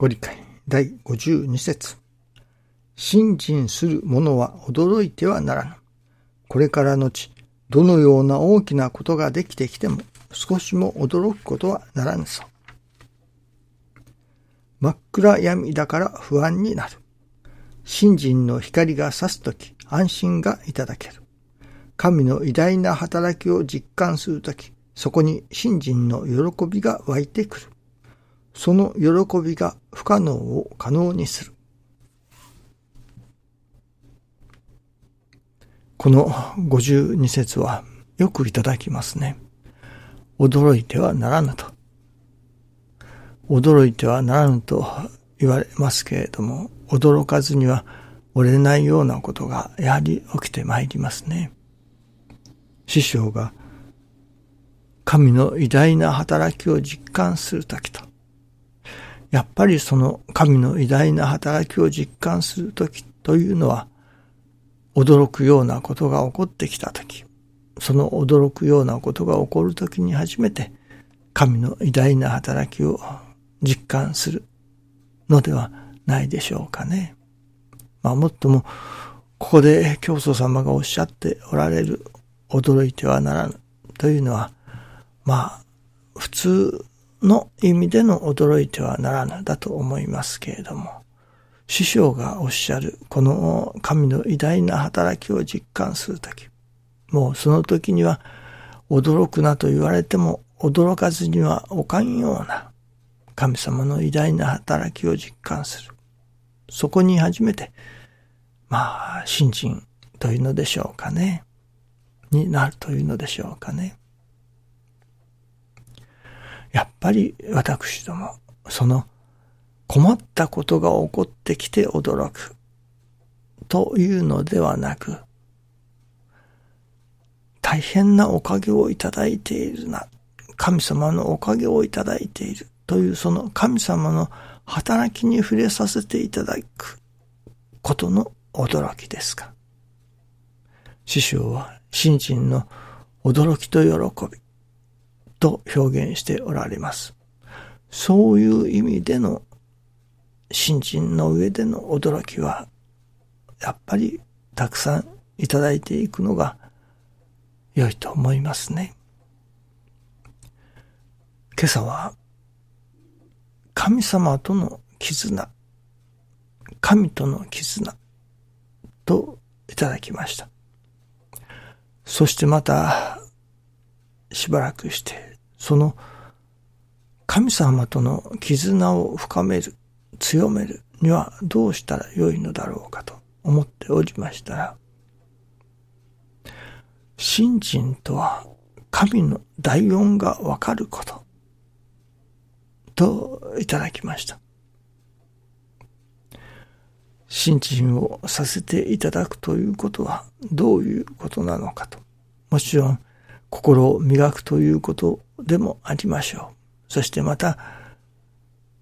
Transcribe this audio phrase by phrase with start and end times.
[0.00, 0.34] ご理解
[0.66, 1.98] 第52節
[2.96, 5.74] 信心する者は驚いてはならぬ。
[6.48, 7.30] これからのち、
[7.68, 10.00] どのような大きなことができてきても、
[10.32, 12.44] 少しも驚くことはならぬぞ。
[14.80, 16.96] 真っ暗闇だから不安になる。
[17.84, 21.16] 信心の光が差すとき、安心がいただける。
[21.98, 27.66] 神の偉大な働きを実感するとき、そこに信心の喜びが湧いてくる。
[28.60, 31.54] その喜びが不可能を可能にする。
[35.96, 37.84] この52節は
[38.18, 39.38] よくいただきますね。
[40.38, 41.72] 驚いてはならぬと。
[43.48, 44.86] 驚いてはならぬと
[45.38, 47.86] 言われますけれども、驚かずには
[48.34, 51.50] 折れないようなことがやはり起きてまいりますね。
[52.86, 53.54] 師匠が
[55.06, 58.09] 神の偉大な働きを実感するときと、
[59.30, 63.86] やっぱりその神の偉大な働きを実感するときというのは、
[64.94, 67.24] 驚くようなことが起こってきたとき、
[67.78, 70.72] その驚くようなことが起こるときに初めて、
[71.32, 73.00] 神の偉大な働きを
[73.62, 74.44] 実感する
[75.28, 75.70] のでは
[76.06, 77.14] ないでしょうかね。
[78.02, 78.64] まあ、もっとも、
[79.38, 82.04] ここで教祖様がおっしゃっておられる
[82.50, 83.54] 驚いてはならぬ
[83.96, 84.50] というのは、
[85.24, 85.64] まあ、
[86.18, 86.84] 普通
[87.22, 91.02] の意味での驚いてはならぬだと思いますけれども、
[91.66, 96.48] 師匠がおっしゃるこの神の偉大な働きを実感するとき、
[97.10, 98.20] もうその時には
[98.88, 102.70] 驚くなと言われても驚かずにはおかんような
[103.34, 105.94] 神様の偉大な働きを実感する。
[106.68, 107.72] そこに初めて、
[108.68, 109.82] まあ、信心
[110.18, 111.44] というのでしょうかね。
[112.30, 113.96] になるというのでしょうかね。
[116.72, 118.36] やっぱり私ども、
[118.68, 119.06] その
[119.86, 122.54] 困ったことが起こってきて驚く
[123.68, 125.18] というのではなく、
[127.60, 130.06] 大変なおかげをいただいているな、
[130.56, 134.30] 神様のおかげをいただいているというその神様の
[134.64, 137.00] 働きに触れさせていただく
[137.82, 139.52] ことの驚きですか。
[141.06, 142.68] 師匠は新人の
[143.24, 144.40] 驚きと喜び
[145.40, 147.14] と表現しておられます。
[147.90, 149.42] そういう意味での
[150.52, 152.68] 新人の上での驚きは、
[153.60, 154.20] やっぱり
[154.54, 155.04] たくさん
[155.38, 156.56] いただいていくのが
[157.74, 158.94] 良いと思いますね。
[161.58, 162.14] 今朝は、
[163.74, 165.48] 神様との絆、
[166.80, 167.96] 神との絆
[169.04, 169.38] と
[169.68, 170.48] いただきました。
[172.04, 173.20] そしてまた、
[174.32, 175.29] しばらくして、
[175.60, 175.94] その
[177.26, 179.76] 神様との絆を深める、
[180.18, 183.14] 強めるにはどうしたらよいのだろうかと
[183.44, 184.76] 思っておりましたら、
[187.18, 188.46] 信心とは
[188.90, 191.22] 神の大音がわかること、
[192.94, 194.40] といただきました。
[197.28, 201.98] 信心をさせていただくということはどういうことなのかと。
[202.48, 202.98] もちろん
[203.50, 206.52] 心を磨くということでもありましょ
[206.88, 206.92] う。
[206.92, 207.58] そしてまた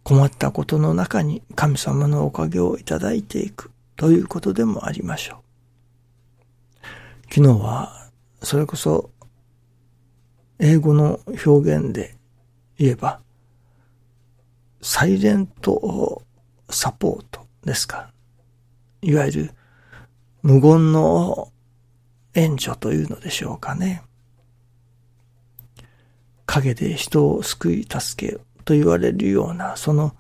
[0.03, 6.85] 困ったことの中に神様のおかげをいただいていくということでもありましょう。
[7.31, 8.09] 昨日は
[8.43, 9.11] それこそ
[10.59, 12.17] 英語の表現で
[12.79, 13.21] 言えば
[14.81, 16.23] サイレント
[16.71, 18.11] サポートですか。
[19.03, 19.51] いわゆる
[20.43, 21.53] 無言の
[22.35, 24.03] 援助というのでしょうかね。
[26.49, 30.17] 陰で人を救い助けと言われるような、その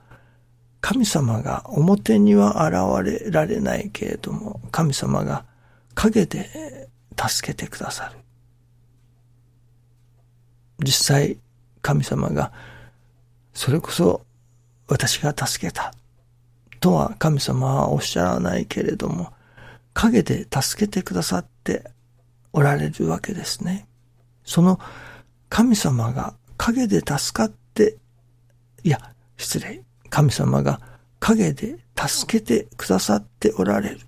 [0.82, 5.46] 神様が表には現れられないけれども、神様が
[5.94, 8.18] 陰で助けてくださる。
[10.84, 11.38] 実際、
[11.80, 12.52] 神様が、
[13.54, 14.20] それこそ
[14.86, 15.92] 私が助けた
[16.78, 19.32] とは神様はおっしゃらないけれども、
[19.94, 21.90] 陰で助けてくださって
[22.52, 23.88] おられるわけですね。
[24.44, 24.78] その
[25.48, 27.96] 神様が陰で助かって、
[28.82, 29.82] いや、失礼。
[30.10, 30.80] 神様が
[31.20, 34.00] 陰で助けてくださっておられる。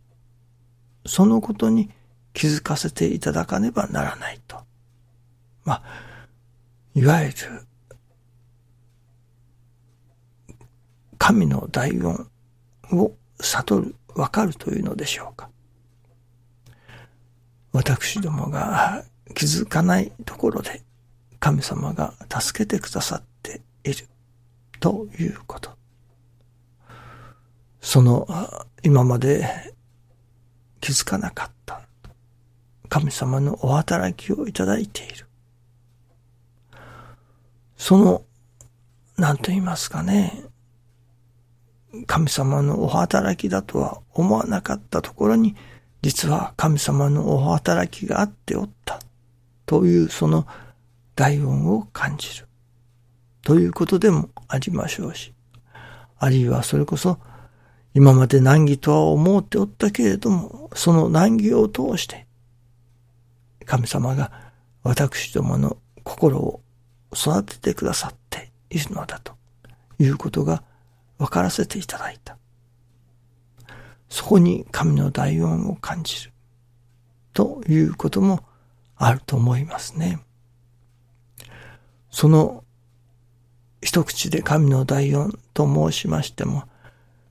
[1.07, 1.91] そのことに
[2.33, 4.59] 気づかせていただかねばならないと。
[5.65, 5.83] まあ、
[6.95, 7.35] いわゆる、
[11.19, 12.29] 神の大音
[12.93, 15.51] を悟る、わかるというのでしょうか。
[17.73, 19.05] 私どもが
[19.35, 20.83] 気づかないところで
[21.41, 24.07] 神様が助けてくださっている
[24.79, 25.71] ということ。
[27.81, 28.29] その
[28.83, 29.75] 今まで
[30.81, 31.81] 気づかなかった
[32.91, 35.27] 神様のお働きをいただいている。
[37.77, 38.25] その、
[39.17, 40.45] 何と言いますかね、
[42.07, 45.57] 神様のお働きだとは思わなかったところに、
[46.03, 48.99] 実は神様のお働きがあっておった。
[49.67, 50.47] というその
[51.21, 52.49] 大恩を感じる。
[53.43, 55.35] ということでもありましょうし。
[56.19, 57.19] あるいはそれこそ、
[57.93, 62.27] 今まで難儀とは思っておったけれども、その難儀を通して、
[63.67, 64.33] 神様が
[64.83, 66.63] 私どもの心を
[67.13, 69.35] 育ててくださっているのだと
[69.99, 70.63] いうことが
[71.19, 72.39] 分からせていただいた。
[74.09, 76.33] そこに神の大恩を感じる。
[77.35, 78.43] ということも
[78.97, 80.21] あると思いますね。
[82.11, 82.65] その
[83.83, 86.65] 一口で神の大恩と申しましても、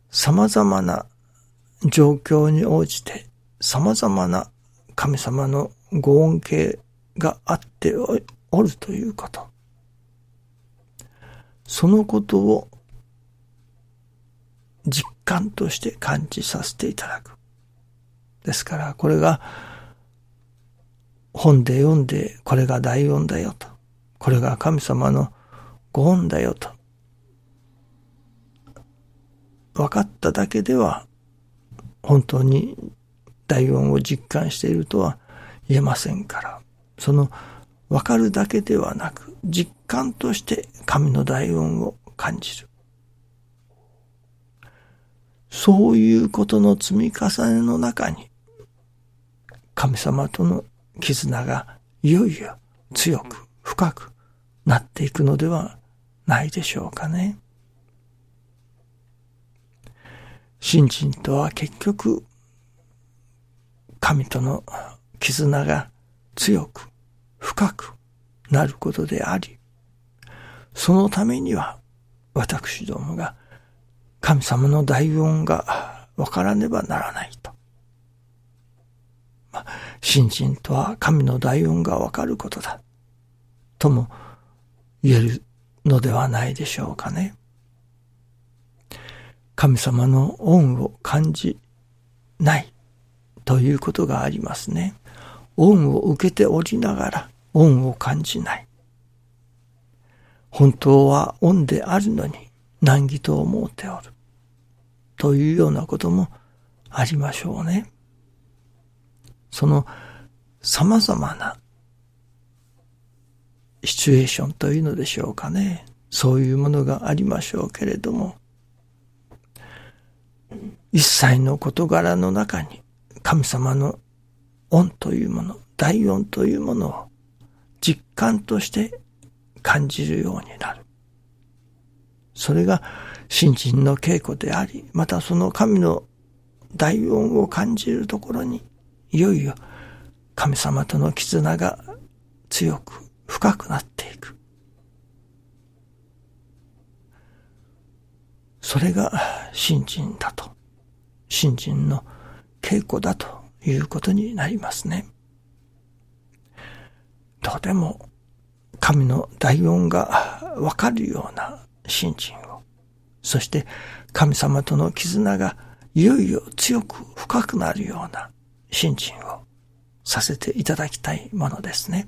[0.10, 1.06] 様々な
[1.86, 3.30] 状況に応じて
[3.62, 4.50] 様々な
[4.96, 6.80] 神様のご恩恵
[7.18, 7.96] があって
[8.52, 9.48] おるということ。
[11.66, 12.68] そのことを
[14.88, 17.34] 実感として感じさせていただく。
[18.44, 19.42] ですから、これが
[21.34, 23.68] 本で読んで、これが大恩だよと。
[24.20, 25.34] これが神様の
[25.92, 26.70] ご恩だよと。
[29.74, 31.08] 分かっただけでは、
[32.04, 32.76] 本当に
[33.48, 35.18] 大恩を実感しているとは
[35.68, 36.62] 言えませんから、
[36.98, 37.32] その
[37.88, 42.70] 分かるだけではなく、実感として神の大恩を感じる。
[45.50, 48.30] そういうことの積み重ねの中に、
[49.76, 50.66] 神様との
[51.00, 52.58] 絆がいよいよ
[52.94, 54.12] 強く深く
[54.66, 55.78] なっていくのでは
[56.26, 57.38] ないでしょうかね。
[60.60, 62.26] 信心とは結局、
[64.00, 64.64] 神との
[65.20, 65.92] 絆が
[66.36, 66.90] 強く
[67.38, 67.94] 深く
[68.50, 69.60] なることであり、
[70.74, 71.78] そのためには
[72.34, 73.36] 私どもが
[74.20, 77.52] 神様の大恩がわからねばならないと。
[79.52, 79.66] まあ、
[80.02, 82.82] 信心とは神の大恩がわかることだ。
[83.80, 84.10] とも
[85.02, 85.44] 言える
[85.86, 87.36] のではないでしょうかね。
[89.56, 91.58] 神様の恩を感じ
[92.40, 92.74] ない
[93.46, 94.94] ということがありますね。
[95.58, 98.68] 恩を受けておりながら恩を感じない。
[100.50, 102.34] 本当は恩であるのに
[102.82, 104.14] 難儀と思うておる。
[105.18, 106.30] というようなことも
[106.90, 107.92] ありましょうね。
[109.52, 109.86] その
[110.62, 111.58] 様々な
[114.00, 115.86] シチュエーションというのでしょうかね。
[116.10, 118.38] そういうものがありましょうけれども、
[120.94, 122.82] 一切の事柄の中に
[123.24, 124.00] 神様の
[124.70, 127.10] 恩というもの、大恩というものを
[127.82, 129.02] 実感として
[129.64, 130.86] 感じるようになる。
[132.34, 132.82] それが
[133.28, 136.04] 信心の稽古であり、またその神の
[136.74, 138.64] 大恩を感じるところに、
[139.12, 139.56] いよいよ
[140.36, 141.84] 神様との絆が
[142.48, 144.36] 強く深くなっていく。
[148.60, 149.12] それが
[149.54, 150.52] 信心だと。
[151.30, 152.04] 信心の
[152.60, 153.28] 稽古だと
[153.64, 155.06] いうことになりますね。
[157.42, 158.10] とても
[158.80, 162.64] 神の大恩がわかるような信心を、
[163.22, 163.68] そして
[164.12, 165.56] 神様との絆が
[165.94, 168.32] いよいよ強く深くなるような
[168.72, 169.44] 信心を
[170.04, 172.08] させていただきたいものですね。